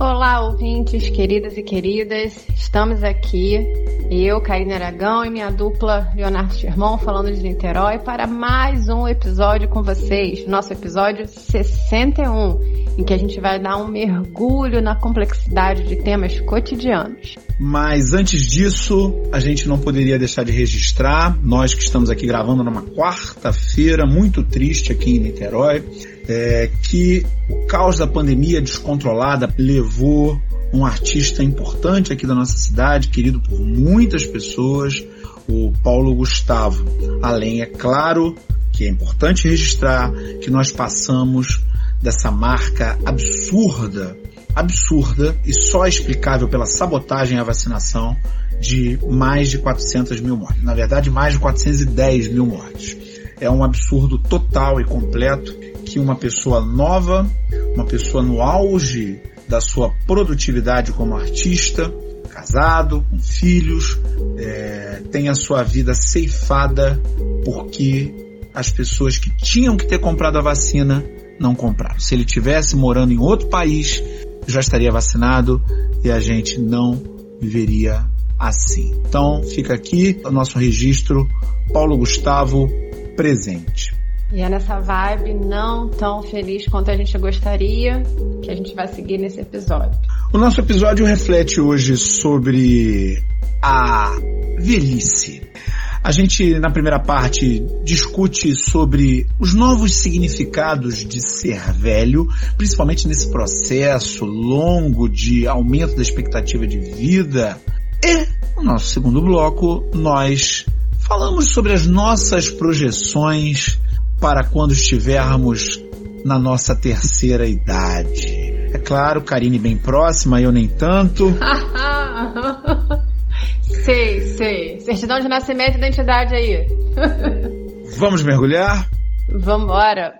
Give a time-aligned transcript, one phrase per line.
[0.00, 2.46] Olá, ouvintes, queridas e queridas.
[2.56, 3.58] Estamos aqui,
[4.10, 9.68] eu, Karine Aragão e minha dupla Leonardo Sherman, falando de Niterói, para mais um episódio
[9.68, 10.48] com vocês.
[10.48, 16.40] Nosso episódio 61, em que a gente vai dar um mergulho na complexidade de temas
[16.40, 17.34] cotidianos.
[17.58, 22.64] Mas antes disso, a gente não poderia deixar de registrar, nós que estamos aqui gravando
[22.64, 25.84] numa quarta-feira muito triste aqui em Niterói,
[26.30, 30.40] é, que o caos da pandemia descontrolada levou
[30.72, 35.04] um artista importante aqui da nossa cidade, querido por muitas pessoas,
[35.48, 36.84] o Paulo Gustavo.
[37.20, 38.36] Além, é claro,
[38.70, 41.64] que é importante registrar que nós passamos
[42.00, 44.16] dessa marca absurda,
[44.54, 48.16] absurda e só explicável pela sabotagem à vacinação
[48.60, 50.62] de mais de 400 mil mortes.
[50.62, 52.96] Na verdade, mais de 410 mil mortes.
[53.40, 57.28] É um absurdo total e completo que uma pessoa nova,
[57.74, 61.92] uma pessoa no auge da sua produtividade como artista,
[62.28, 63.98] casado, com filhos,
[64.38, 67.00] é, tem a sua vida ceifada
[67.44, 68.14] porque
[68.54, 71.04] as pessoas que tinham que ter comprado a vacina
[71.40, 71.98] não compraram.
[71.98, 74.00] Se ele tivesse morando em outro país,
[74.46, 75.60] já estaria vacinado
[76.04, 77.02] e a gente não
[77.40, 78.06] viveria
[78.38, 78.94] assim.
[79.08, 81.28] Então fica aqui o nosso registro,
[81.72, 82.70] Paulo Gustavo
[83.16, 83.89] presente.
[84.32, 88.00] E é nessa vibe não tão feliz quanto a gente gostaria
[88.42, 89.98] que a gente vai seguir nesse episódio.
[90.32, 93.20] O nosso episódio reflete hoje sobre
[93.60, 94.16] a
[94.60, 95.42] velhice.
[96.02, 103.30] A gente, na primeira parte, discute sobre os novos significados de ser velho, principalmente nesse
[103.30, 107.60] processo longo de aumento da expectativa de vida.
[108.02, 110.64] E, no nosso segundo bloco, nós
[111.00, 113.78] falamos sobre as nossas projeções
[114.20, 115.80] para quando estivermos
[116.24, 118.50] na nossa terceira idade.
[118.72, 121.34] É claro, Karine bem próxima, eu nem tanto.
[123.84, 124.80] sei, sei.
[124.80, 126.66] Certidão de nascimento e identidade aí.
[127.96, 128.88] Vamos mergulhar?
[129.28, 130.14] Vambora.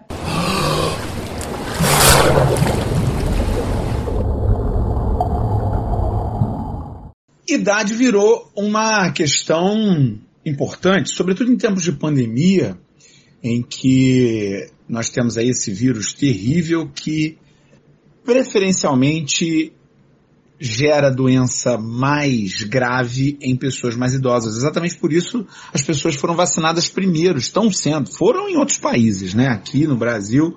[7.47, 12.76] Idade virou uma questão importante, sobretudo em tempos de pandemia,
[13.42, 17.38] em que nós temos aí esse vírus terrível que
[18.24, 19.72] preferencialmente
[20.58, 24.58] gera doença mais grave em pessoas mais idosas.
[24.58, 29.48] Exatamente por isso as pessoas foram vacinadas primeiro, estão sendo, foram em outros países, né?
[29.48, 30.54] Aqui no Brasil,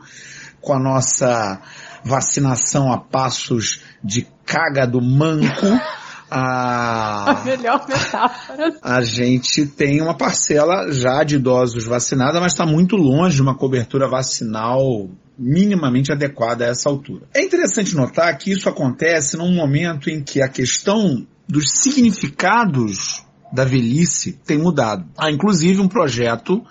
[0.59, 1.61] com a nossa
[2.03, 5.65] vacinação a passos de caga do manco,
[6.33, 8.75] a, a melhor metáfora.
[8.81, 13.55] A gente tem uma parcela já de idosos vacinada, mas está muito longe de uma
[13.55, 17.27] cobertura vacinal minimamente adequada a essa altura.
[17.33, 23.63] É interessante notar que isso acontece num momento em que a questão dos significados da
[23.63, 25.05] velhice tem mudado.
[25.17, 26.63] Há inclusive um projeto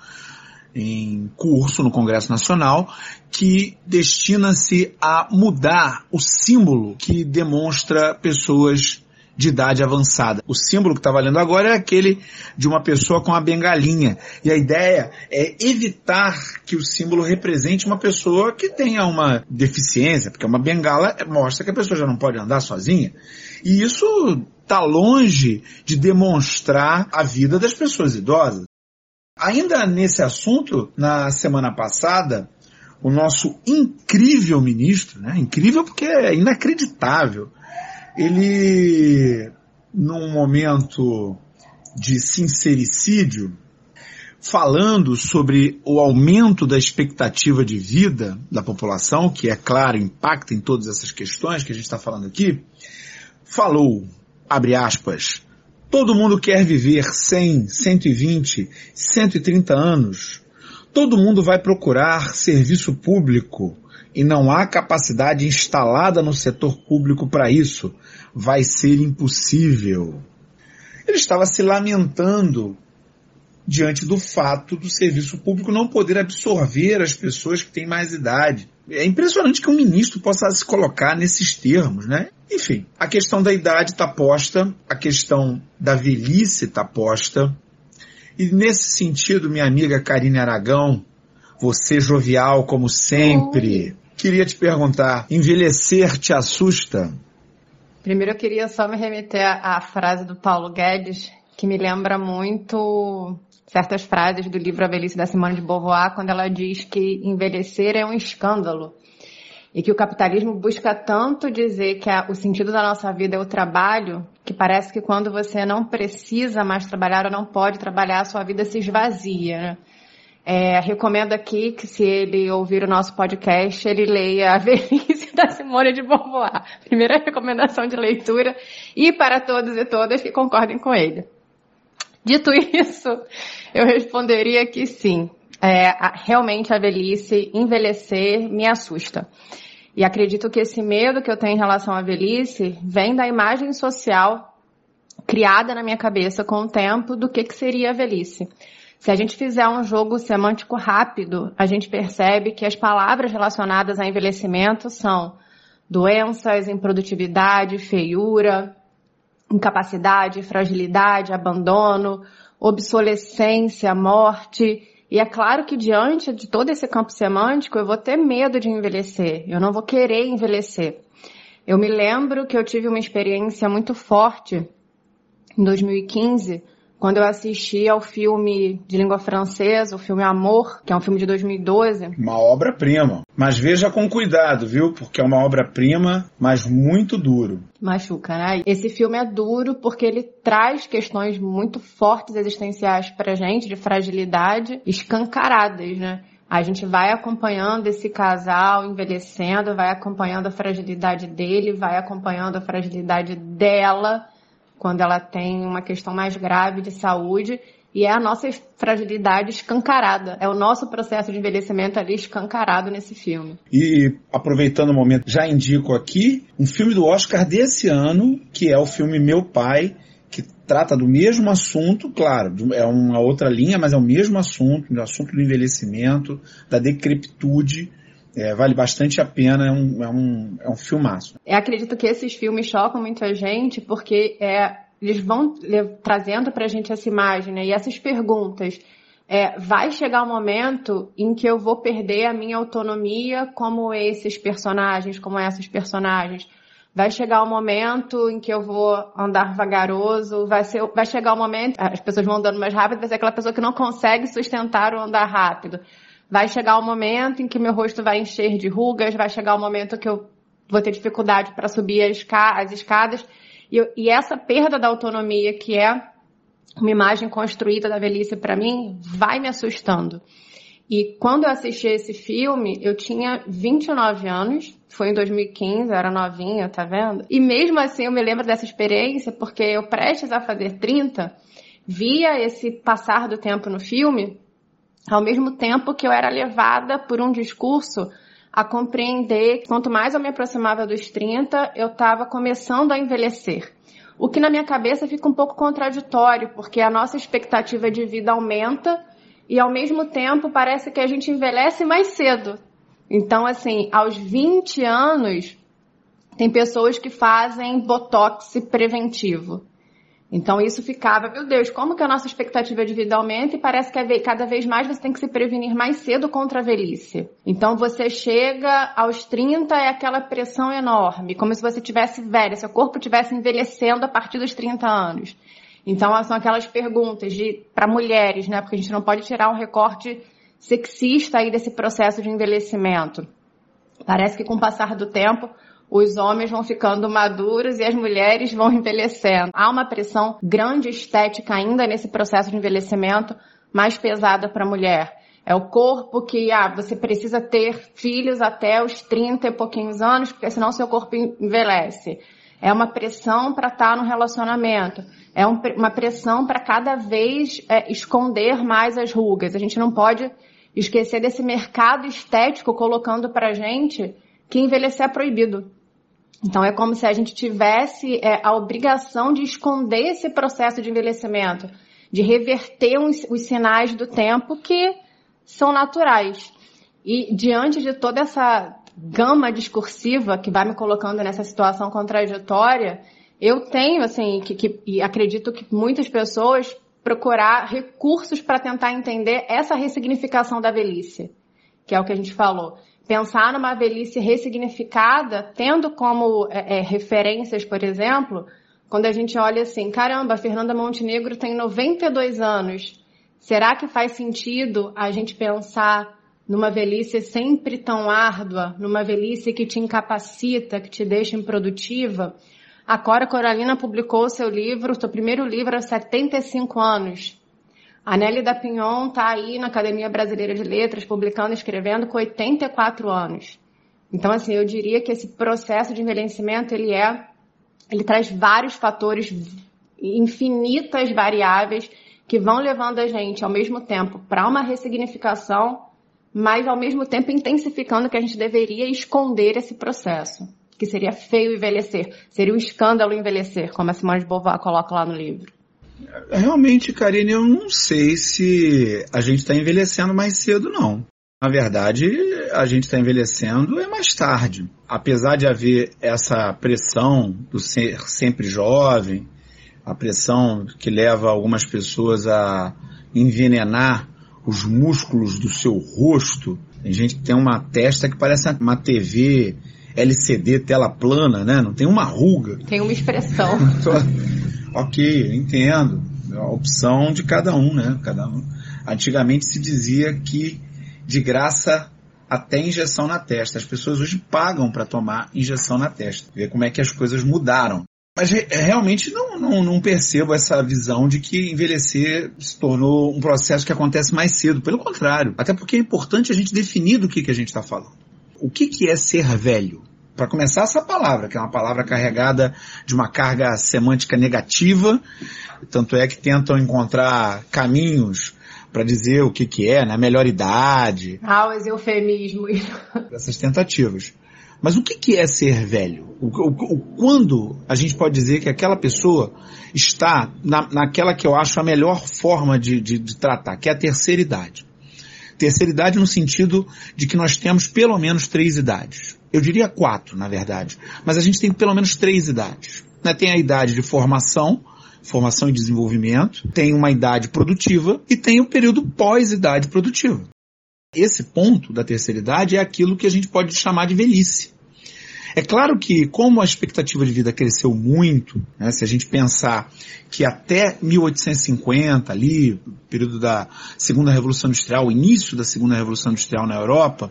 [0.74, 2.92] em curso no Congresso Nacional
[3.30, 9.02] que destina-se a mudar o símbolo que demonstra pessoas
[9.36, 10.42] de idade avançada.
[10.46, 12.22] O símbolo que está valendo agora é aquele
[12.56, 14.18] de uma pessoa com a bengalinha.
[14.44, 20.30] E a ideia é evitar que o símbolo represente uma pessoa que tenha uma deficiência,
[20.30, 23.12] porque uma bengala mostra que a pessoa já não pode andar sozinha.
[23.64, 24.06] E isso
[24.62, 28.64] está longe de demonstrar a vida das pessoas idosas.
[29.38, 32.48] Ainda nesse assunto, na semana passada,
[33.02, 35.34] o nosso incrível ministro, né?
[35.36, 37.50] incrível porque é inacreditável,
[38.16, 39.50] ele,
[39.92, 41.36] num momento
[41.96, 43.56] de sincericídio,
[44.40, 50.60] falando sobre o aumento da expectativa de vida da população, que é claro, impacta em
[50.60, 52.60] todas essas questões que a gente está falando aqui,
[53.44, 54.04] falou,
[54.48, 55.42] abre aspas,
[55.88, 60.42] todo mundo quer viver 100, 120, 130 anos.
[60.92, 63.76] Todo mundo vai procurar serviço público,
[64.14, 67.94] e não há capacidade instalada no setor público para isso,
[68.34, 70.22] vai ser impossível.
[71.06, 72.76] Ele estava se lamentando
[73.66, 78.68] diante do fato do serviço público não poder absorver as pessoas que têm mais idade.
[78.90, 82.28] É impressionante que um ministro possa se colocar nesses termos, né?
[82.50, 87.56] Enfim, a questão da idade está posta, a questão da velhice está posta.
[88.38, 91.04] E nesse sentido, minha amiga Karine Aragão,
[91.60, 97.12] você jovial como sempre, Queria te perguntar, envelhecer te assusta?
[98.04, 103.36] Primeiro eu queria só me remeter à frase do Paulo Guedes, que me lembra muito
[103.66, 107.96] certas frases do livro A Velhice da Simone de Beauvoir, quando ela diz que envelhecer
[107.96, 108.94] é um escândalo.
[109.74, 113.40] e que o capitalismo busca tanto dizer que a, o sentido da nossa vida é
[113.40, 118.20] o trabalho, que parece que quando você não precisa mais trabalhar ou não pode trabalhar,
[118.20, 119.58] a sua vida se esvazia.
[119.58, 119.78] Né?
[120.44, 125.48] É, recomendo aqui que se ele ouvir o nosso podcast, ele leia A Velhice da
[125.50, 126.64] Simone de Beauvoir.
[126.84, 128.56] Primeira recomendação de leitura
[128.96, 131.24] e para todos e todas que concordem com ele.
[132.24, 133.08] Dito isso,
[133.72, 135.30] eu responderia que sim.
[135.60, 135.94] É,
[136.24, 139.28] realmente a velhice, envelhecer, me assusta.
[139.96, 143.72] E acredito que esse medo que eu tenho em relação à velhice vem da imagem
[143.72, 144.56] social
[145.24, 148.48] criada na minha cabeça com o tempo do que, que seria a velhice.
[149.02, 153.98] Se a gente fizer um jogo semântico rápido, a gente percebe que as palavras relacionadas
[153.98, 155.38] a envelhecimento são
[155.90, 158.76] doenças, improdutividade, feiura,
[159.52, 162.22] incapacidade, fragilidade, abandono,
[162.60, 164.88] obsolescência, morte.
[165.10, 168.68] E é claro que diante de todo esse campo semântico, eu vou ter medo de
[168.68, 169.44] envelhecer.
[169.48, 171.00] Eu não vou querer envelhecer.
[171.66, 174.64] Eu me lembro que eu tive uma experiência muito forte
[175.58, 176.62] em 2015,
[177.02, 181.18] quando eu assisti ao filme de língua francesa, o filme Amor, que é um filme
[181.18, 182.06] de 2012.
[182.16, 183.22] Uma obra-prima.
[183.36, 184.92] Mas veja com cuidado, viu?
[184.92, 187.64] Porque é uma obra-prima, mas muito duro.
[187.80, 188.62] Machuca, né?
[188.64, 194.80] Esse filme é duro porque ele traz questões muito fortes existenciais pra gente, de fragilidade,
[194.86, 196.22] escancaradas, né?
[196.48, 202.60] A gente vai acompanhando esse casal envelhecendo, vai acompanhando a fragilidade dele, vai acompanhando a
[202.60, 204.28] fragilidade dela
[204.82, 207.60] quando ela tem uma questão mais grave de saúde
[207.94, 210.36] e é a nossa fragilidade escancarada.
[210.40, 213.56] É o nosso processo de envelhecimento ali escancarado nesse filme.
[213.72, 218.76] E aproveitando o momento, já indico aqui um filme do Oscar desse ano, que é
[218.76, 219.94] o filme Meu Pai,
[220.28, 224.92] que trata do mesmo assunto, claro, é uma outra linha, mas é o mesmo assunto,
[224.92, 227.88] o assunto do envelhecimento, da decrepitude
[228.36, 231.38] é, vale bastante a pena, é um, é um, é um filmaço.
[231.44, 235.54] Eu acredito que esses filmes chocam muita gente porque é, eles vão
[236.02, 238.78] trazendo pra gente essa imagem né, e essas perguntas.
[239.28, 244.36] É, vai chegar um momento em que eu vou perder a minha autonomia como esses
[244.36, 246.46] personagens, como essas personagens.
[246.94, 251.38] Vai chegar um momento em que eu vou andar vagaroso, vai, ser, vai chegar um
[251.38, 254.92] momento, as pessoas vão andando mais rápido, vai ser aquela pessoa que não consegue sustentar
[254.92, 255.80] o andar rápido.
[256.32, 259.60] Vai chegar o momento em que meu rosto vai encher de rugas, vai chegar o
[259.60, 260.30] momento que eu
[260.66, 263.22] vou ter dificuldade para subir as escadas.
[263.70, 265.92] E, e essa perda da autonomia, que é
[266.74, 270.22] uma imagem construída da velhice para mim, vai me assustando.
[270.88, 276.10] E quando eu assisti esse filme, eu tinha 29 anos, foi em 2015, eu era
[276.10, 277.26] novinha, tá vendo?
[277.28, 281.30] E mesmo assim eu me lembro dessa experiência, porque eu prestes a fazer 30,
[281.86, 284.40] via esse passar do tempo no filme
[285.10, 288.10] ao mesmo tempo que eu era levada por um discurso
[288.52, 293.72] a compreender que quanto mais eu me aproximava dos 30, eu estava começando a envelhecer.
[294.18, 298.32] O que na minha cabeça fica um pouco contraditório, porque a nossa expectativa de vida
[298.32, 299.04] aumenta
[299.48, 302.58] e ao mesmo tempo parece que a gente envelhece mais cedo.
[303.10, 305.56] Então, assim, aos 20 anos,
[306.36, 309.62] tem pessoas que fazem botox preventivo.
[310.34, 313.92] Então isso ficava, meu Deus, como que a nossa expectativa de vida aumenta e parece
[313.92, 317.28] que cada vez mais você tem que se prevenir mais cedo contra a velhice.
[317.44, 322.70] Então você chega aos 30 é aquela pressão enorme, como se você tivesse velha, seu
[322.70, 325.36] corpo tivesse envelhecendo a partir dos 30 anos.
[325.86, 328.62] Então são aquelas perguntas de para mulheres, né?
[328.62, 330.22] Porque a gente não pode tirar um recorte
[330.58, 333.26] sexista aí desse processo de envelhecimento.
[334.06, 335.50] Parece que com o passar do tempo
[335.94, 339.50] os homens vão ficando maduros e as mulheres vão envelhecendo.
[339.52, 343.36] Há uma pressão grande estética ainda nesse processo de envelhecimento
[343.70, 345.12] mais pesada para a mulher.
[345.44, 350.32] É o corpo que ah, você precisa ter filhos até os 30 e pouquinhos anos,
[350.32, 352.20] porque senão seu corpo envelhece.
[352.58, 355.02] É uma pressão para estar tá no relacionamento.
[355.34, 359.54] É um, uma pressão para cada vez é, esconder mais as rugas.
[359.54, 360.30] A gente não pode
[360.74, 364.14] esquecer desse mercado estético colocando para gente
[364.48, 365.70] que envelhecer é proibido.
[366.44, 370.90] Então é como se a gente tivesse é, a obrigação de esconder esse processo de
[370.90, 371.68] envelhecimento,
[372.10, 374.94] de reverter os, os sinais do tempo que
[375.44, 376.52] são naturais.
[377.04, 383.00] E diante de toda essa gama discursiva que vai me colocando nessa situação contraditória,
[383.40, 389.44] eu tenho, assim, que, que, e acredito que muitas pessoas procurar recursos para tentar entender
[389.48, 391.34] essa ressignificação da velhice,
[391.86, 392.78] que é o que a gente falou
[393.12, 398.46] pensar numa velhice ressignificada, tendo como é, é, referências, por exemplo,
[398.88, 402.98] quando a gente olha assim, caramba, a Fernanda Montenegro tem 92 anos.
[403.38, 409.66] Será que faz sentido a gente pensar numa velhice sempre tão árdua, numa velhice que
[409.66, 412.34] te incapacita, que te deixa improdutiva,
[412.86, 417.38] a Cora Coralina publicou seu livro, seu primeiro livro aos 75 anos.
[418.04, 422.18] A Nelly da Pinhon está aí na Academia Brasileira de Letras, publicando e escrevendo com
[422.18, 423.60] 84 anos.
[424.12, 427.28] Então, assim, eu diria que esse processo de envelhecimento, ele é,
[427.90, 429.32] ele traz vários fatores,
[430.00, 431.88] infinitas variáveis
[432.26, 435.86] que vão levando a gente, ao mesmo tempo, para uma ressignificação,
[436.34, 441.54] mas ao mesmo tempo intensificando que a gente deveria esconder esse processo que seria feio
[441.54, 445.52] envelhecer, seria um escândalo envelhecer, como a Simone de Beauvoir coloca lá no livro.
[446.30, 451.04] Realmente, Karine, eu não sei se a gente está envelhecendo mais cedo, não.
[451.42, 452.08] Na verdade,
[452.52, 454.70] a gente está envelhecendo é mais tarde.
[454.88, 459.26] Apesar de haver essa pressão do ser sempre jovem,
[459.84, 462.72] a pressão que leva algumas pessoas a
[463.12, 464.08] envenenar
[464.46, 466.58] os músculos do seu rosto.
[466.82, 469.56] Tem gente que tem uma testa que parece uma TV
[469.96, 471.60] LCD tela plana, né?
[471.60, 472.58] Não tem uma ruga.
[472.66, 473.58] Tem uma expressão.
[474.74, 476.02] ok, entendo.
[476.32, 477.98] É a opção de cada um, né?
[478.02, 478.44] Cada um.
[478.86, 480.60] Antigamente se dizia que
[481.06, 481.90] de graça
[482.28, 483.58] até injeção na testa.
[483.58, 486.30] As pessoas hoje pagam para tomar injeção na testa.
[486.34, 487.84] Ver como é que as coisas mudaram.
[488.16, 493.64] Mas realmente não, não, não, percebo essa visão de que envelhecer se tornou um processo
[493.64, 494.60] que acontece mais cedo.
[494.60, 495.34] Pelo contrário.
[495.38, 497.96] Até porque é importante a gente definir do que, que a gente está falando
[498.42, 499.84] o que, que é ser velho?
[500.16, 502.54] Para começar essa palavra, que é uma palavra carregada
[502.84, 505.00] de uma carga semântica negativa,
[505.70, 508.34] tanto é que tentam encontrar caminhos
[508.72, 509.96] para dizer o que, que é, né?
[509.96, 511.20] Melhor idade.
[511.22, 512.62] Ah, os eufemismos.
[513.12, 514.14] Essas tentativas.
[514.62, 516.16] Mas o que, que é ser velho?
[516.20, 519.32] O, o, o, quando a gente pode dizer que aquela pessoa
[519.74, 523.72] está na, naquela que eu acho a melhor forma de, de, de tratar, que é
[523.72, 524.64] a terceira idade.
[525.36, 529.18] Terceira idade no sentido de que nós temos pelo menos três idades.
[529.32, 530.78] Eu diria quatro, na verdade.
[531.04, 532.84] Mas a gente tem pelo menos três idades.
[533.02, 533.14] Né?
[533.14, 534.62] Tem a idade de formação,
[535.02, 540.28] formação e desenvolvimento, tem uma idade produtiva e tem o período pós-idade produtiva.
[540.94, 544.52] Esse ponto da terceira idade é aquilo que a gente pode chamar de velhice.
[545.34, 549.72] É claro que, como a expectativa de vida cresceu muito, né, se a gente pensar
[550.10, 552.60] que até 1850, ali,
[552.90, 557.10] período da Segunda Revolução Industrial, início da Segunda Revolução Industrial na Europa,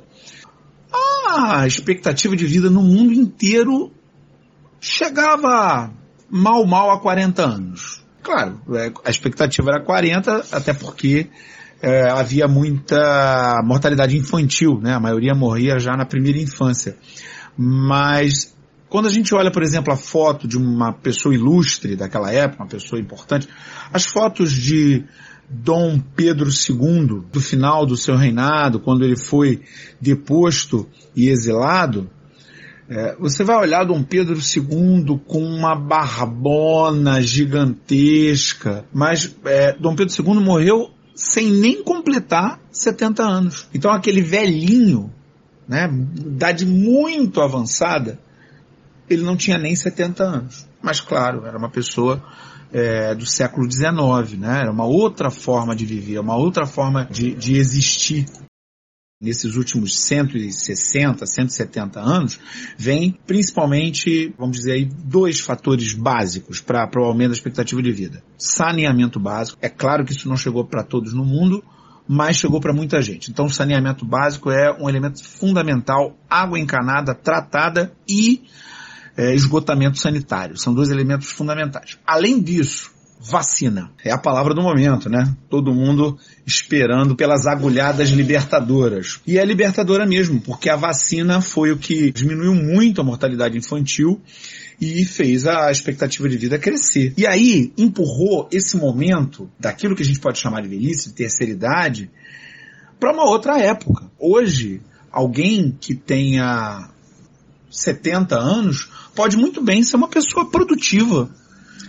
[1.32, 3.92] a expectativa de vida no mundo inteiro
[4.80, 5.92] chegava
[6.30, 8.04] mal, mal a 40 anos.
[8.22, 11.30] Claro, é, a expectativa era 40, até porque
[11.82, 14.94] é, havia muita mortalidade infantil, né?
[14.94, 16.96] A maioria morria já na primeira infância.
[17.58, 18.56] Mas
[18.90, 22.70] quando a gente olha, por exemplo, a foto de uma pessoa ilustre daquela época, uma
[22.70, 23.48] pessoa importante,
[23.92, 25.06] as fotos de
[25.52, 29.62] Dom Pedro II, do final do seu reinado, quando ele foi
[30.00, 32.10] deposto e exilado,
[32.90, 40.14] é, você vai olhar Dom Pedro II com uma barbona gigantesca, mas é, Dom Pedro
[40.14, 43.68] II morreu sem nem completar 70 anos.
[43.74, 45.12] Então aquele velhinho
[45.68, 48.20] né, idade muito avançada,
[49.10, 50.68] ele não tinha nem 70 anos.
[50.82, 52.24] Mas claro, era uma pessoa
[52.72, 54.62] é, do século XIX, né?
[54.62, 58.26] Era uma outra forma de viver, uma outra forma de, de existir.
[59.22, 62.40] Nesses últimos 160, 170 anos,
[62.76, 68.24] vem principalmente, vamos dizer aí, dois fatores básicos para o aumento da expectativa de vida.
[68.36, 69.60] Saneamento básico.
[69.62, 71.64] É claro que isso não chegou para todos no mundo,
[72.08, 73.30] mas chegou para muita gente.
[73.30, 78.42] Então, saneamento básico é um elemento fundamental, água encanada, tratada e
[79.22, 80.58] é, esgotamento sanitário.
[80.58, 82.00] São dois elementos fundamentais.
[82.06, 83.92] Além disso, vacina.
[84.04, 85.36] É a palavra do momento, né?
[85.48, 89.22] Todo mundo esperando pelas agulhadas libertadoras.
[89.28, 94.20] E é libertadora mesmo, porque a vacina foi o que diminuiu muito a mortalidade infantil
[94.82, 97.14] e fez a expectativa de vida crescer.
[97.16, 101.54] E aí empurrou esse momento daquilo que a gente pode chamar de velhice, de terceira
[101.54, 102.10] idade,
[103.00, 104.10] para uma outra época.
[104.18, 106.90] Hoje, alguém que tenha
[107.72, 111.30] 70 anos pode muito bem ser uma pessoa produtiva,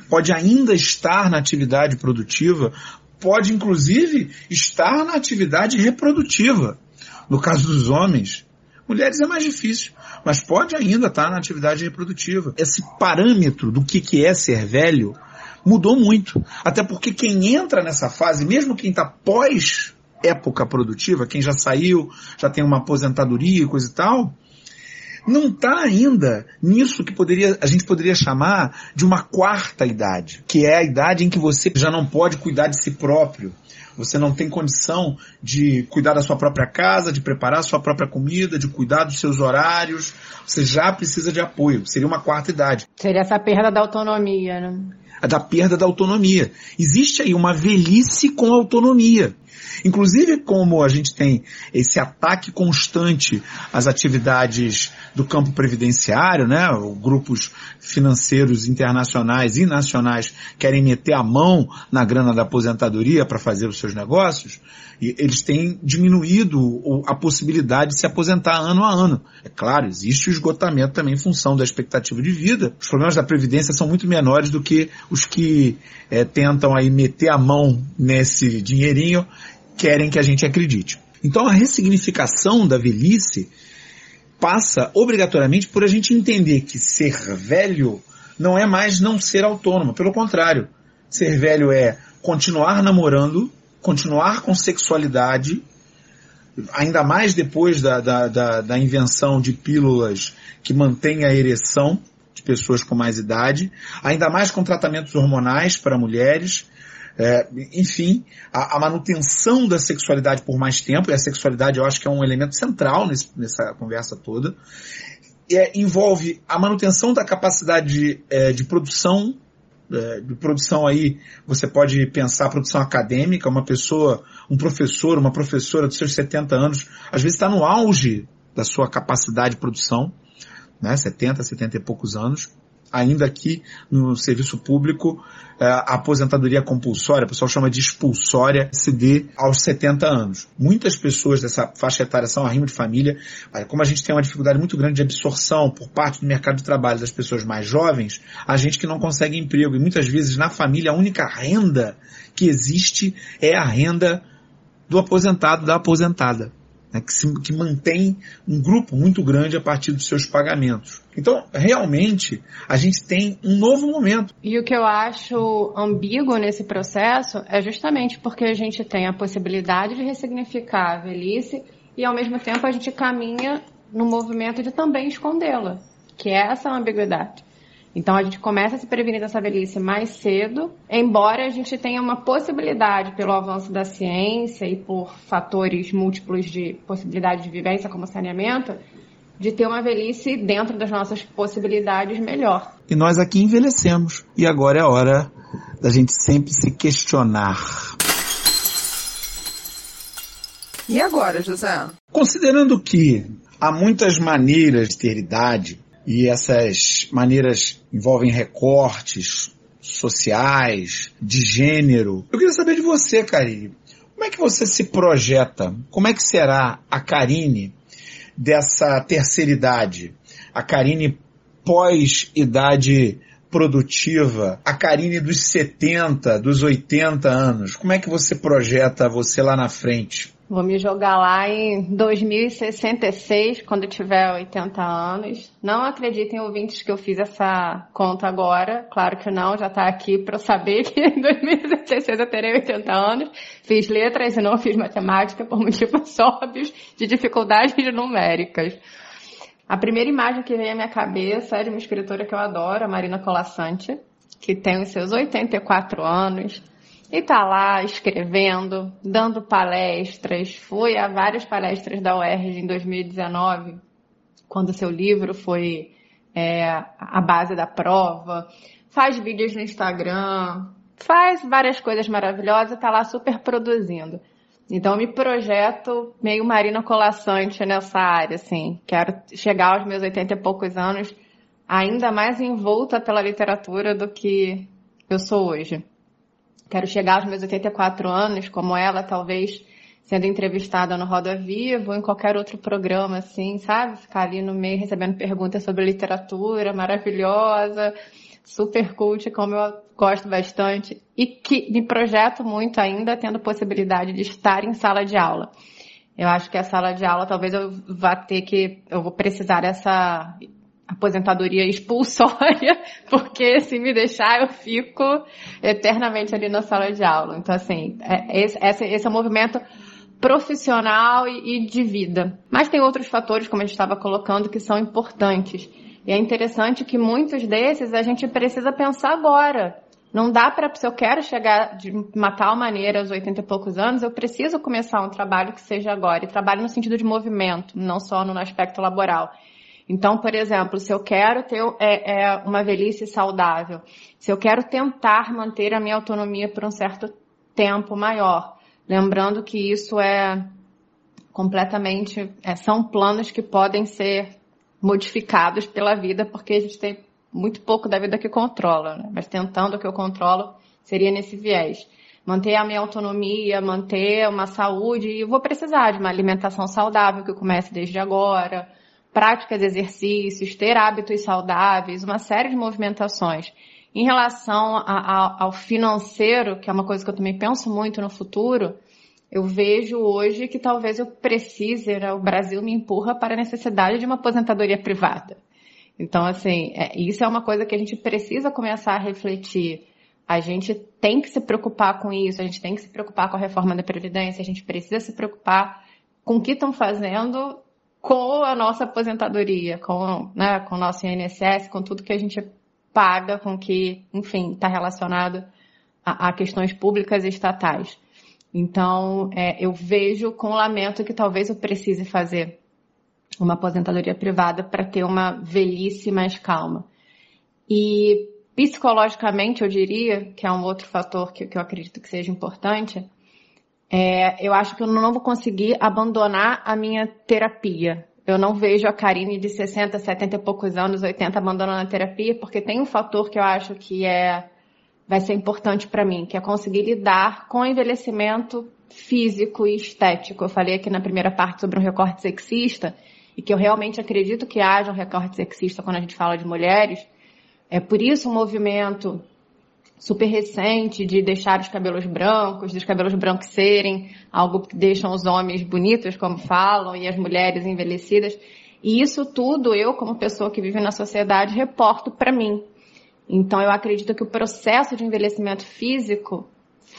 [0.09, 2.73] pode ainda estar na atividade produtiva,
[3.21, 6.79] pode inclusive estar na atividade reprodutiva.
[7.29, 8.47] No caso dos homens,
[8.89, 9.93] mulheres é mais difícil
[10.25, 12.55] mas pode ainda estar na atividade reprodutiva.
[12.57, 15.15] Esse parâmetro do que, que é ser velho
[15.65, 16.45] mudou muito.
[16.65, 22.09] Até porque quem entra nessa fase, mesmo quem está pós época produtiva, quem já saiu,
[22.39, 24.35] já tem uma aposentadoria e coisa e tal,
[25.27, 30.67] não está ainda nisso que poderia, a gente poderia chamar de uma quarta idade, que
[30.67, 33.53] é a idade em que você já não pode cuidar de si próprio.
[33.97, 38.09] você não tem condição de cuidar da sua própria casa, de preparar a sua própria
[38.09, 40.15] comida, de cuidar dos seus horários,
[40.47, 41.87] você já precisa de apoio.
[41.87, 42.87] Seria uma quarta idade.
[42.97, 45.02] Seria essa perda da autonomia, né?
[45.29, 46.51] Da perda da autonomia.
[46.79, 49.37] Existe aí uma velhice com autonomia.
[49.85, 56.69] Inclusive, como a gente tem esse ataque constante às atividades do campo previdenciário, né?
[57.01, 63.67] Grupos financeiros internacionais e nacionais querem meter a mão na grana da aposentadoria para fazer
[63.67, 64.61] os seus negócios,
[65.01, 69.21] e eles têm diminuído a possibilidade de se aposentar ano a ano.
[69.43, 72.73] É claro, existe o esgotamento também em função da expectativa de vida.
[72.81, 75.77] Os problemas da Previdência são muito menores do que os que
[76.11, 79.27] é, tentam aí meter a mão nesse dinheirinho
[79.77, 80.99] querem que a gente acredite.
[81.23, 83.51] Então a ressignificação da velhice
[84.41, 88.03] passa obrigatoriamente por a gente entender que ser velho
[88.39, 89.93] não é mais não ser autônomo.
[89.93, 90.67] Pelo contrário,
[91.11, 93.53] ser velho é continuar namorando,
[93.83, 95.63] continuar com sexualidade,
[96.73, 102.01] ainda mais depois da, da, da, da invenção de pílulas que mantêm a ereção
[102.35, 103.71] de pessoas com mais idade,
[104.03, 106.67] ainda mais com tratamentos hormonais para mulheres,
[107.19, 112.01] é, enfim, a, a, manutenção da sexualidade por mais tempo, e a sexualidade eu acho
[112.01, 114.57] que é um elemento central nesse, nessa conversa toda,
[115.51, 119.35] é, envolve a manutenção da capacidade de, é, de produção,
[119.93, 125.87] é, de produção aí, você pode pensar produção acadêmica, uma pessoa, um professor, uma professora
[125.87, 130.13] dos seus 70 anos, às vezes está no auge da sua capacidade de produção,
[130.83, 132.51] né, 70, 70 e poucos anos,
[132.93, 135.25] ainda aqui no serviço público,
[135.59, 140.49] é, a aposentadoria compulsória, o pessoal chama de expulsória, se dê aos 70 anos.
[140.59, 143.17] Muitas pessoas dessa faixa etária são arrimo de família.
[143.69, 146.65] Como a gente tem uma dificuldade muito grande de absorção por parte do mercado de
[146.65, 149.75] trabalho das pessoas mais jovens, a gente que não consegue emprego.
[149.75, 151.97] E muitas vezes na família a única renda
[152.35, 154.23] que existe é a renda
[154.89, 156.53] do aposentado, da aposentada
[156.93, 161.03] né, que, se, que mantém um grupo muito grande a partir dos seus pagamentos.
[161.17, 164.35] Então, realmente, a gente tem um novo momento.
[164.43, 169.13] E o que eu acho ambíguo nesse processo é justamente porque a gente tem a
[169.13, 171.63] possibilidade de ressignificar a velhice
[171.97, 173.63] e, ao mesmo tempo, a gente caminha
[173.93, 175.79] no movimento de também escondê-la,
[176.17, 177.45] que é essa ambiguidade.
[177.95, 182.01] Então a gente começa a se prevenir dessa velhice mais cedo, embora a gente tenha
[182.01, 188.07] uma possibilidade pelo avanço da ciência e por fatores múltiplos de possibilidade de vivência como
[188.07, 188.75] saneamento,
[189.39, 192.77] de ter uma velhice dentro das nossas possibilidades melhor.
[192.89, 194.25] E nós aqui envelhecemos.
[194.37, 195.31] E agora é a hora
[195.81, 197.59] da gente sempre se questionar.
[200.89, 201.89] E agora, José?
[202.11, 203.27] Considerando que
[203.61, 212.25] há muitas maneiras de ter idade, e essas maneiras envolvem recortes sociais, de gênero.
[212.31, 213.73] Eu queria saber de você, Karine.
[214.15, 215.75] Como é que você se projeta?
[215.91, 217.75] Como é que será a Karine
[218.37, 220.15] dessa terceira idade?
[220.55, 221.19] A Karine
[221.65, 223.19] pós-idade
[223.51, 227.77] produtiva, a Karine dos 70, dos 80 anos.
[227.77, 230.33] Como é que você projeta você lá na frente?
[230.53, 235.51] Vou me jogar lá em 2066, quando tiver 80 anos.
[235.63, 238.87] Não acreditem, ouvintes, que eu fiz essa conta agora.
[238.91, 242.93] Claro que não, já está aqui para eu saber que em 2066 eu terei 80
[242.93, 243.31] anos.
[243.63, 248.79] Fiz letras e não fiz matemática por motivos óbvios de dificuldades numéricas.
[249.67, 252.85] A primeira imagem que veio à minha cabeça é de uma escritora que eu adoro,
[252.85, 253.99] a Marina Colassante,
[254.39, 256.63] que tem os seus 84 anos,
[257.13, 260.57] e tá lá escrevendo, dando palestras.
[260.57, 263.77] Fui a várias palestras da UERJ em 2019,
[264.49, 265.91] quando seu livro foi
[266.35, 266.67] é,
[266.99, 268.49] a base da prova.
[268.89, 274.19] Faz vídeos no Instagram, faz várias coisas maravilhosas, tá lá super produzindo.
[274.71, 278.81] Então me projeto meio Marina Colassante nessa área, assim.
[278.87, 281.15] Quero chegar aos meus 80 e poucos anos
[281.69, 284.67] ainda mais envolta pela literatura do que
[285.11, 285.85] eu sou hoje.
[286.73, 289.63] Quero chegar aos meus 84 anos, como ela, talvez
[290.05, 293.99] sendo entrevistada no Roda Viva ou em qualquer outro programa, assim, sabe?
[293.99, 297.93] Ficar ali no meio recebendo perguntas sobre literatura maravilhosa,
[298.43, 304.23] super cult, como eu gosto bastante, e que me projeto muito ainda tendo possibilidade de
[304.23, 305.53] estar em sala de aula.
[306.17, 309.61] Eu acho que a sala de aula talvez eu vá ter que, eu vou precisar
[309.61, 310.39] dessa
[310.87, 315.03] aposentadoria expulsória, porque se me deixar eu fico
[315.63, 317.39] eternamente ali na sala de aula.
[317.39, 319.61] Então, assim, é, esse, esse é o movimento
[320.21, 322.39] profissional e, e de vida.
[322.51, 325.69] Mas tem outros fatores, como a gente estava colocando, que são importantes.
[326.07, 329.77] E é interessante que muitos desses a gente precisa pensar agora.
[330.13, 333.79] Não dá para, se eu quero chegar de uma tal maneira aos 80 e poucos
[333.79, 336.25] anos, eu preciso começar um trabalho que seja agora.
[336.25, 339.31] E trabalho no sentido de movimento, não só no aspecto laboral.
[339.89, 343.81] Então, por exemplo, se eu quero ter é, é, uma velhice saudável,
[344.19, 347.13] se eu quero tentar manter a minha autonomia por um certo
[347.55, 348.57] tempo maior,
[348.89, 350.47] lembrando que isso é
[351.33, 354.37] completamente, é, são planos que podem ser
[354.81, 356.99] modificados pela vida, porque a gente tem
[357.33, 359.09] muito pouco da vida que controla, né?
[359.13, 361.89] mas tentando o que eu controlo seria nesse viés.
[362.25, 367.33] Manter a minha autonomia, manter uma saúde, e vou precisar de uma alimentação saudável que
[367.33, 368.69] comece desde agora,
[369.13, 373.53] práticas exercícios, ter hábitos saudáveis, uma série de movimentações.
[373.95, 378.01] Em relação a, a, ao financeiro, que é uma coisa que eu também penso muito
[378.01, 378.75] no futuro,
[379.31, 383.99] eu vejo hoje que talvez eu precise, né, o Brasil me empurra para a necessidade
[383.99, 385.37] de uma aposentadoria privada.
[385.99, 389.87] Então, assim, é, isso é uma coisa que a gente precisa começar a refletir.
[390.27, 393.37] A gente tem que se preocupar com isso, a gente tem que se preocupar com
[393.37, 395.85] a reforma da Previdência, a gente precisa se preocupar
[396.25, 397.59] com o que estão fazendo
[398.03, 402.45] com a nossa aposentadoria, com, né, com o nosso INSS, com tudo que a gente
[402.93, 405.45] paga, com que, enfim, está relacionado
[406.05, 407.97] a, a, questões públicas e estatais.
[408.53, 412.59] Então, é, eu vejo com lamento que talvez eu precise fazer
[413.39, 416.85] uma aposentadoria privada para ter uma velhice mais calma.
[417.71, 422.33] E psicologicamente, eu diria, que é um outro fator que, que eu acredito que seja
[422.33, 423.09] importante,
[423.95, 428.09] é, eu acho que eu não vou conseguir abandonar a minha terapia.
[428.27, 432.35] Eu não vejo a Karine de 60, 70 e poucos anos, 80 abandonando a terapia,
[432.35, 434.49] porque tem um fator que eu acho que é
[435.07, 440.45] vai ser importante para mim, que é conseguir lidar com o envelhecimento físico e estético.
[440.45, 442.97] Eu falei aqui na primeira parte sobre um recorte sexista,
[443.37, 446.47] e que eu realmente acredito que haja um recorte sexista quando a gente fala de
[446.47, 447.07] mulheres.
[447.69, 449.23] É por isso um movimento
[450.03, 455.25] super recente de deixar os cabelos brancos, dos cabelos brancos serem algo que deixam os
[455.25, 458.37] homens bonitos, como falam, e as mulheres envelhecidas.
[458.83, 462.65] E isso tudo eu, como pessoa que vive na sociedade, reporto para mim.
[463.29, 466.51] Então eu acredito que o processo de envelhecimento físico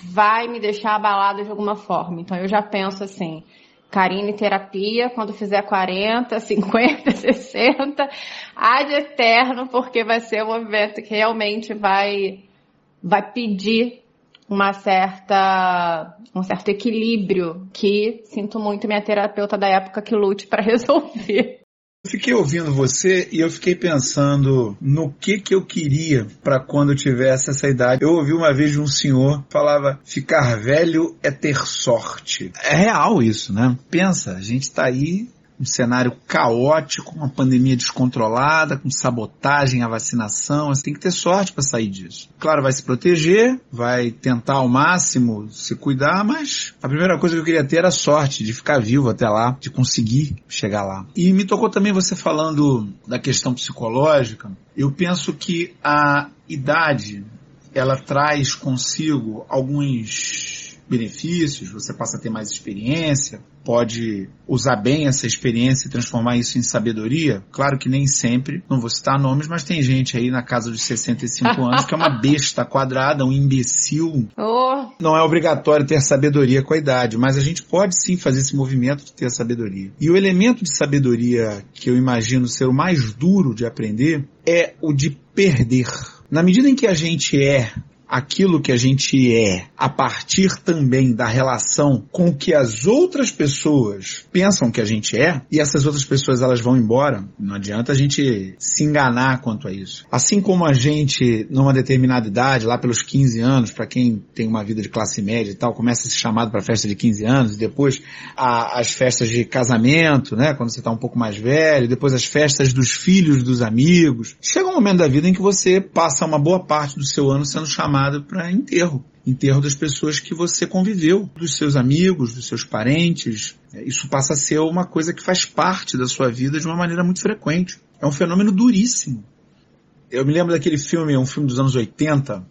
[0.01, 2.21] vai me deixar abalada de alguma forma.
[2.21, 3.43] Então eu já penso assim,
[3.91, 8.09] Karine terapia quando fizer 40, 50, 60,
[8.55, 12.45] ad eterno, porque vai ser um movimento que realmente vai,
[13.03, 14.01] vai pedir
[14.49, 20.63] uma certa, um certo equilíbrio que sinto muito minha terapeuta da época que lute para
[20.63, 21.61] resolver.
[22.05, 26.91] Eu fiquei ouvindo você e eu fiquei pensando no que que eu queria para quando
[26.91, 28.03] eu tivesse essa idade.
[28.03, 32.51] Eu ouvi uma vez de um senhor falava: ficar velho é ter sorte.
[32.61, 33.77] É real isso, né?
[33.89, 35.29] Pensa, a gente está aí
[35.63, 40.67] um cenário caótico, uma pandemia descontrolada, com sabotagem à vacinação.
[40.67, 42.29] Você tem que ter sorte para sair disso.
[42.37, 47.41] Claro, vai se proteger, vai tentar ao máximo se cuidar, mas a primeira coisa que
[47.41, 51.05] eu queria ter era sorte de ficar vivo até lá, de conseguir chegar lá.
[51.15, 54.51] E me tocou também você falando da questão psicológica.
[54.75, 57.23] Eu penso que a idade
[57.73, 65.25] ela traz consigo alguns benefícios, você passa a ter mais experiência, pode usar bem essa
[65.25, 67.43] experiência e transformar isso em sabedoria?
[67.51, 70.81] Claro que nem sempre, não vou citar nomes, mas tem gente aí na casa dos
[70.83, 74.27] 65 anos que é uma besta quadrada, um imbecil.
[74.37, 74.87] Oh.
[74.99, 78.55] Não é obrigatório ter sabedoria com a idade, mas a gente pode sim fazer esse
[78.55, 79.91] movimento de ter sabedoria.
[79.99, 84.73] E o elemento de sabedoria que eu imagino ser o mais duro de aprender é
[84.81, 85.87] o de perder.
[86.29, 87.71] Na medida em que a gente é
[88.13, 94.23] aquilo que a gente é a partir também da relação com que as outras pessoas
[94.31, 97.95] pensam que a gente é, e essas outras pessoas elas vão embora, não adianta a
[97.95, 100.05] gente se enganar quanto a isso.
[100.11, 104.63] Assim como a gente, numa determinada idade, lá pelos 15 anos, para quem tem uma
[104.63, 107.55] vida de classe média e tal, começa a ser chamado para festa de 15 anos,
[107.55, 107.99] e depois
[108.37, 112.25] a, as festas de casamento, né, quando você está um pouco mais velho, depois as
[112.25, 114.35] festas dos filhos dos amigos.
[114.39, 117.43] Chega um momento da vida em que você passa uma boa parte do seu ano
[117.43, 119.03] sendo chamado chamado para enterro.
[119.25, 123.57] Enterro das pessoas que você conviveu, dos seus amigos, dos seus parentes.
[123.73, 126.75] É, isso passa a ser uma coisa que faz parte da sua vida de uma
[126.75, 127.79] maneira muito frequente.
[128.01, 129.23] É um fenômeno duríssimo.
[130.11, 132.45] Eu me lembro daquele filme, um filme dos anos 80,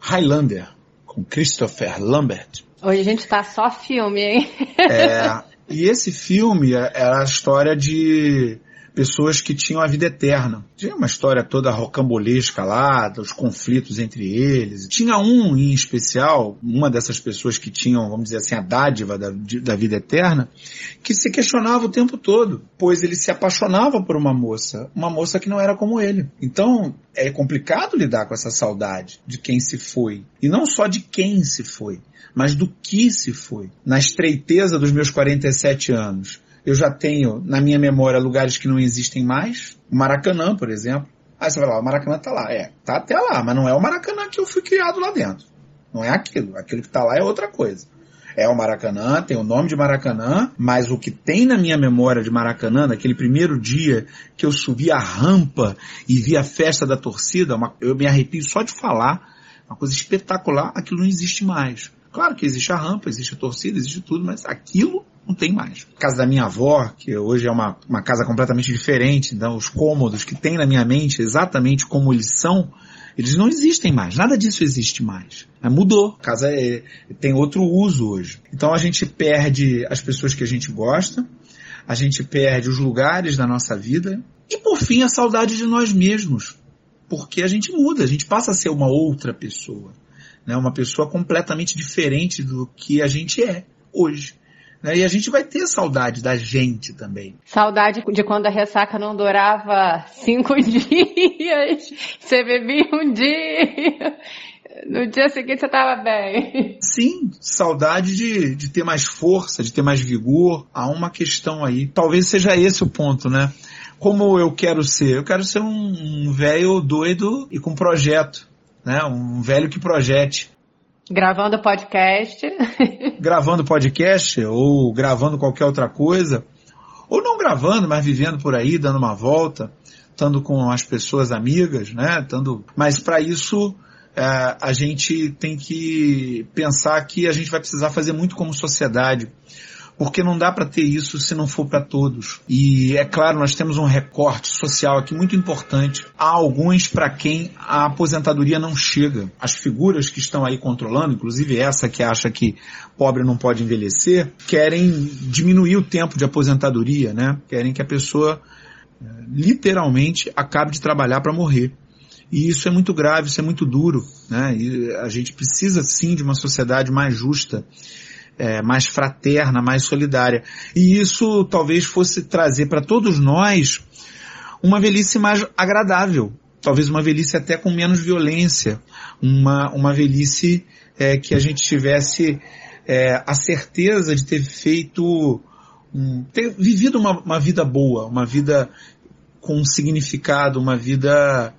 [0.00, 0.68] Highlander,
[1.04, 2.64] com Christopher Lambert.
[2.82, 4.50] Hoje a gente tá só filme, hein?
[4.78, 8.58] é, e esse filme era a história de
[8.94, 10.64] pessoas que tinham a vida eterna.
[10.76, 14.86] Tinha uma história toda rocambolesca lá, dos conflitos entre eles.
[14.88, 19.30] Tinha um em especial, uma dessas pessoas que tinham, vamos dizer assim, a dádiva da,
[19.62, 20.48] da vida eterna,
[21.02, 25.40] que se questionava o tempo todo, pois ele se apaixonava por uma moça, uma moça
[25.40, 26.28] que não era como ele.
[26.40, 30.24] Então, é complicado lidar com essa saudade de quem se foi.
[30.40, 32.00] E não só de quem se foi,
[32.34, 33.70] mas do que se foi.
[33.84, 38.78] Na estreiteza dos meus 47 anos, eu já tenho na minha memória lugares que não
[38.78, 39.78] existem mais.
[39.90, 41.08] O Maracanã, por exemplo.
[41.38, 42.52] Aí você vai lá, o Maracanã tá lá.
[42.52, 45.46] É, tá até lá, mas não é o Maracanã que eu fui criado lá dentro.
[45.92, 46.56] Não é aquilo.
[46.56, 47.86] Aquilo que tá lá é outra coisa.
[48.34, 52.22] É o Maracanã, tem o nome de Maracanã, mas o que tem na minha memória
[52.22, 54.06] de Maracanã, naquele primeiro dia
[54.38, 55.76] que eu subi a rampa
[56.08, 59.20] e vi a festa da torcida, uma, eu me arrepio só de falar,
[59.68, 61.92] uma coisa espetacular, aquilo não existe mais.
[62.10, 65.86] Claro que existe a rampa, existe a torcida, existe tudo, mas aquilo não tem mais.
[65.98, 70.24] Casa da minha avó, que hoje é uma, uma casa completamente diferente, então os cômodos
[70.24, 72.72] que tem na minha mente, exatamente como eles são,
[73.16, 74.16] eles não existem mais.
[74.16, 75.46] Nada disso existe mais.
[75.62, 76.16] Mudou.
[76.18, 76.82] A casa é,
[77.20, 78.40] tem outro uso hoje.
[78.52, 81.26] Então a gente perde as pessoas que a gente gosta,
[81.86, 85.92] a gente perde os lugares da nossa vida e por fim a saudade de nós
[85.92, 86.56] mesmos.
[87.08, 89.92] Porque a gente muda, a gente passa a ser uma outra pessoa.
[90.46, 90.56] Né?
[90.56, 94.34] Uma pessoa completamente diferente do que a gente é hoje.
[94.82, 94.96] Né?
[94.96, 97.36] E a gente vai ter saudade da gente também.
[97.44, 104.16] Saudade de quando a ressaca não durava cinco dias, você bebia um dia.
[104.86, 106.78] No dia seguinte você estava bem.
[106.80, 110.66] Sim, saudade de, de ter mais força, de ter mais vigor.
[110.74, 111.86] Há uma questão aí.
[111.86, 113.52] Talvez seja esse o ponto, né?
[113.98, 115.18] Como eu quero ser?
[115.18, 118.48] Eu quero ser um, um velho doido e com projeto.
[118.84, 119.00] Né?
[119.04, 120.50] Um velho que projete.
[121.10, 122.46] Gravando podcast.
[123.20, 126.44] gravando podcast ou gravando qualquer outra coisa.
[127.08, 129.72] Ou não gravando, mas vivendo por aí, dando uma volta,
[130.10, 132.20] estando com as pessoas amigas, né?
[132.20, 132.64] Estando...
[132.76, 133.74] Mas para isso
[134.14, 139.30] é, a gente tem que pensar que a gente vai precisar fazer muito como sociedade
[139.96, 142.40] porque não dá para ter isso se não for para todos.
[142.48, 146.04] E é claro, nós temos um recorte social aqui muito importante.
[146.18, 149.30] Há alguns para quem a aposentadoria não chega.
[149.40, 152.56] As figuras que estão aí controlando, inclusive essa que acha que
[152.96, 157.38] pobre não pode envelhecer, querem diminuir o tempo de aposentadoria, né?
[157.48, 158.40] Querem que a pessoa
[159.00, 161.72] eh, literalmente acabe de trabalhar para morrer.
[162.30, 164.56] E isso é muito grave, isso é muito duro, né?
[164.56, 167.64] E a gente precisa sim de uma sociedade mais justa
[168.38, 170.42] é, mais fraterna, mais solidária.
[170.74, 173.80] E isso talvez fosse trazer para todos nós
[174.62, 178.80] uma velhice mais agradável, talvez uma velhice até com menos violência,
[179.20, 180.64] uma, uma velhice
[180.98, 182.40] é, que a gente tivesse
[182.86, 185.40] é, a certeza de ter feito,
[185.92, 188.70] um, ter vivido uma, uma vida boa, uma vida
[189.40, 191.52] com um significado, uma vida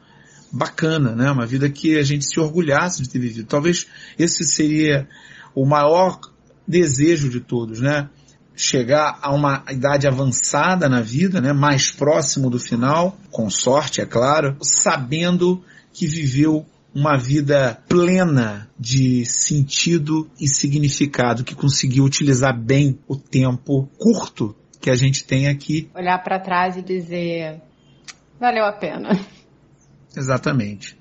[0.52, 1.32] bacana, né?
[1.32, 3.48] Uma vida que a gente se orgulhasse de ter vivido.
[3.48, 5.08] Talvez esse seria
[5.54, 6.20] o maior
[6.68, 8.10] desejo de todos, né?
[8.56, 11.54] Chegar a uma idade avançada na vida, né?
[11.54, 19.26] Mais próximo do final, com sorte, é claro, sabendo que viveu uma vida plena de
[19.26, 25.90] sentido e significado, que conseguiu utilizar bem o tempo curto que a gente tem aqui.
[25.96, 27.62] Olhar para trás e dizer,
[28.40, 29.20] valeu a pena.
[30.16, 30.98] Exatamente.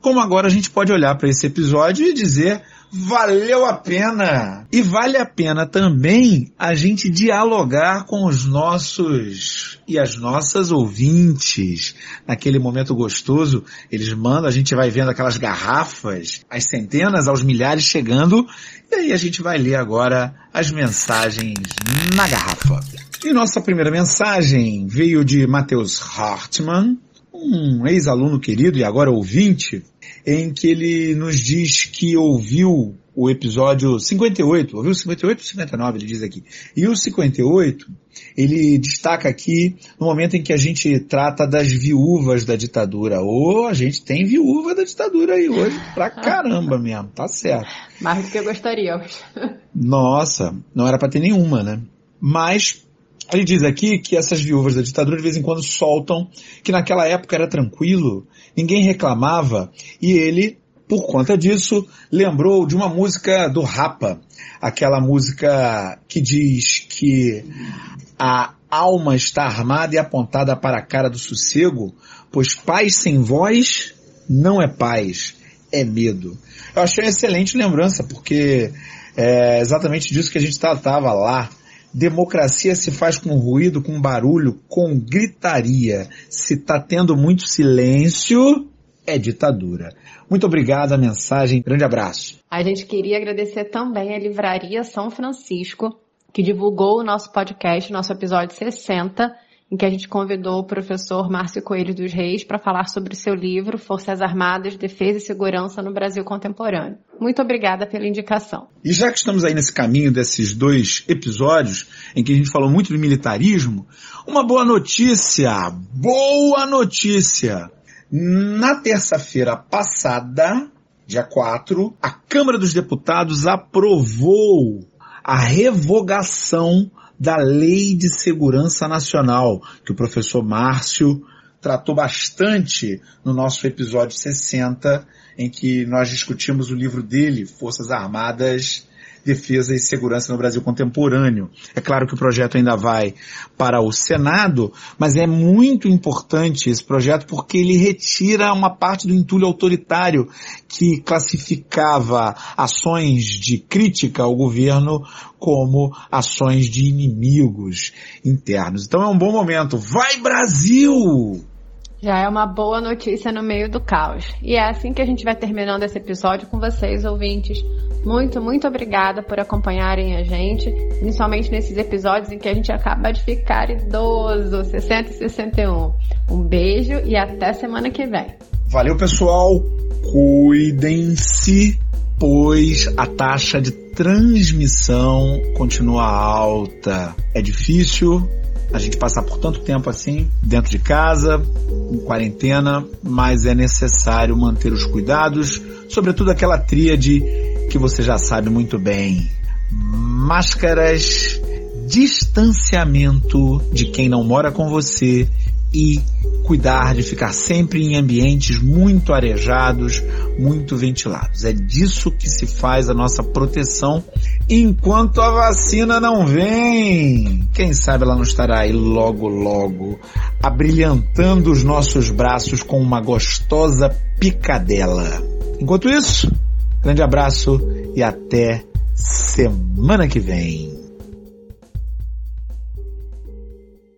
[0.00, 4.66] Como agora a gente pode olhar para esse episódio e dizer, valeu a pena.
[4.72, 11.94] E vale a pena também a gente dialogar com os nossos e as nossas ouvintes.
[12.26, 17.84] Naquele momento gostoso, eles mandam, a gente vai vendo aquelas garrafas, as centenas aos milhares
[17.84, 18.46] chegando,
[18.90, 21.58] e aí a gente vai ler agora as mensagens
[22.14, 22.80] na garrafa.
[23.24, 26.98] E nossa primeira mensagem veio de Matheus Hartmann,
[27.36, 29.82] um ex-aluno querido e agora ouvinte,
[30.26, 36.06] em que ele nos diz que ouviu o episódio 58, ouviu 58 ou 59, ele
[36.06, 36.44] diz aqui.
[36.76, 37.86] E o 58,
[38.36, 43.22] ele destaca aqui no momento em que a gente trata das viúvas da ditadura.
[43.22, 47.70] Ou oh, a gente tem viúva da ditadura aí hoje pra caramba mesmo, tá certo.
[48.02, 49.22] Mais do que gostaríamos.
[49.74, 51.80] Nossa, não era para ter nenhuma, né?
[52.20, 52.85] Mas
[53.32, 56.28] ele diz aqui que essas viúvas da ditadura de vez em quando soltam
[56.62, 60.58] que naquela época era tranquilo, ninguém reclamava, e ele,
[60.88, 64.20] por conta disso, lembrou de uma música do Rapa,
[64.60, 67.44] aquela música que diz que
[68.18, 71.94] a alma está armada e apontada para a cara do sossego,
[72.30, 73.94] pois paz sem voz
[74.28, 75.34] não é paz,
[75.72, 76.36] é medo.
[76.74, 78.72] Eu achei uma excelente lembrança, porque
[79.16, 81.48] é exatamente disso que a gente tratava lá
[81.96, 86.06] Democracia se faz com ruído, com barulho, com gritaria.
[86.28, 88.68] Se está tendo muito silêncio,
[89.06, 89.94] é ditadura.
[90.28, 91.62] Muito obrigado a mensagem.
[91.62, 92.38] Grande abraço.
[92.50, 95.98] A gente queria agradecer também a Livraria São Francisco,
[96.34, 99.34] que divulgou o nosso podcast, nosso episódio 60,
[99.70, 103.34] em que a gente convidou o professor Márcio Coelho dos Reis para falar sobre seu
[103.34, 106.98] livro Forças Armadas, Defesa e Segurança no Brasil Contemporâneo.
[107.20, 108.68] Muito obrigada pela indicação.
[108.84, 112.70] E já que estamos aí nesse caminho desses dois episódios, em que a gente falou
[112.70, 113.86] muito de militarismo,
[114.26, 115.70] uma boa notícia!
[115.92, 117.68] Boa notícia!
[118.08, 120.70] Na terça-feira passada,
[121.04, 124.86] dia 4, a Câmara dos Deputados aprovou
[125.24, 131.24] a revogação da Lei de Segurança Nacional, que o professor Márcio
[131.60, 135.06] tratou bastante no nosso episódio 60,
[135.38, 138.86] em que nós discutimos o livro dele, Forças Armadas
[139.26, 141.50] defesa e segurança no Brasil contemporâneo.
[141.74, 143.14] É claro que o projeto ainda vai
[143.58, 149.12] para o Senado, mas é muito importante esse projeto porque ele retira uma parte do
[149.12, 150.28] entulho autoritário
[150.68, 155.02] que classificava ações de crítica ao governo
[155.38, 157.92] como ações de inimigos
[158.24, 158.86] internos.
[158.86, 159.76] Então é um bom momento.
[159.76, 161.44] Vai Brasil!
[162.02, 164.26] Já é uma boa notícia no meio do caos.
[164.42, 167.58] E é assim que a gente vai terminando esse episódio com vocês, ouvintes.
[168.04, 173.10] Muito, muito obrigada por acompanharem a gente, principalmente nesses episódios em que a gente acaba
[173.10, 175.92] de ficar idoso, 60 e 61.
[176.30, 178.34] Um beijo e até semana que vem.
[178.68, 179.60] Valeu, pessoal.
[180.12, 181.80] Cuidem-se,
[182.18, 187.14] pois a taxa de transmissão continua alta.
[187.34, 188.28] É difícil,
[188.72, 191.42] a gente passar por tanto tempo assim, dentro de casa,
[191.90, 197.22] em quarentena, mas é necessário manter os cuidados, sobretudo aquela tríade
[197.70, 199.30] que você já sabe muito bem.
[199.70, 201.40] Máscaras,
[201.86, 205.28] distanciamento de quem não mora com você
[205.72, 206.00] e
[206.44, 210.02] cuidar de ficar sempre em ambientes muito arejados,
[210.38, 211.44] muito ventilados.
[211.44, 214.02] É disso que se faz a nossa proteção
[214.48, 217.48] enquanto a vacina não vem.
[217.52, 219.98] Quem sabe ela não estará aí logo, logo,
[220.42, 225.22] abrilhantando os nossos braços com uma gostosa picadela.
[225.60, 226.30] Enquanto isso,
[226.82, 227.60] grande abraço
[227.94, 230.85] e até semana que vem.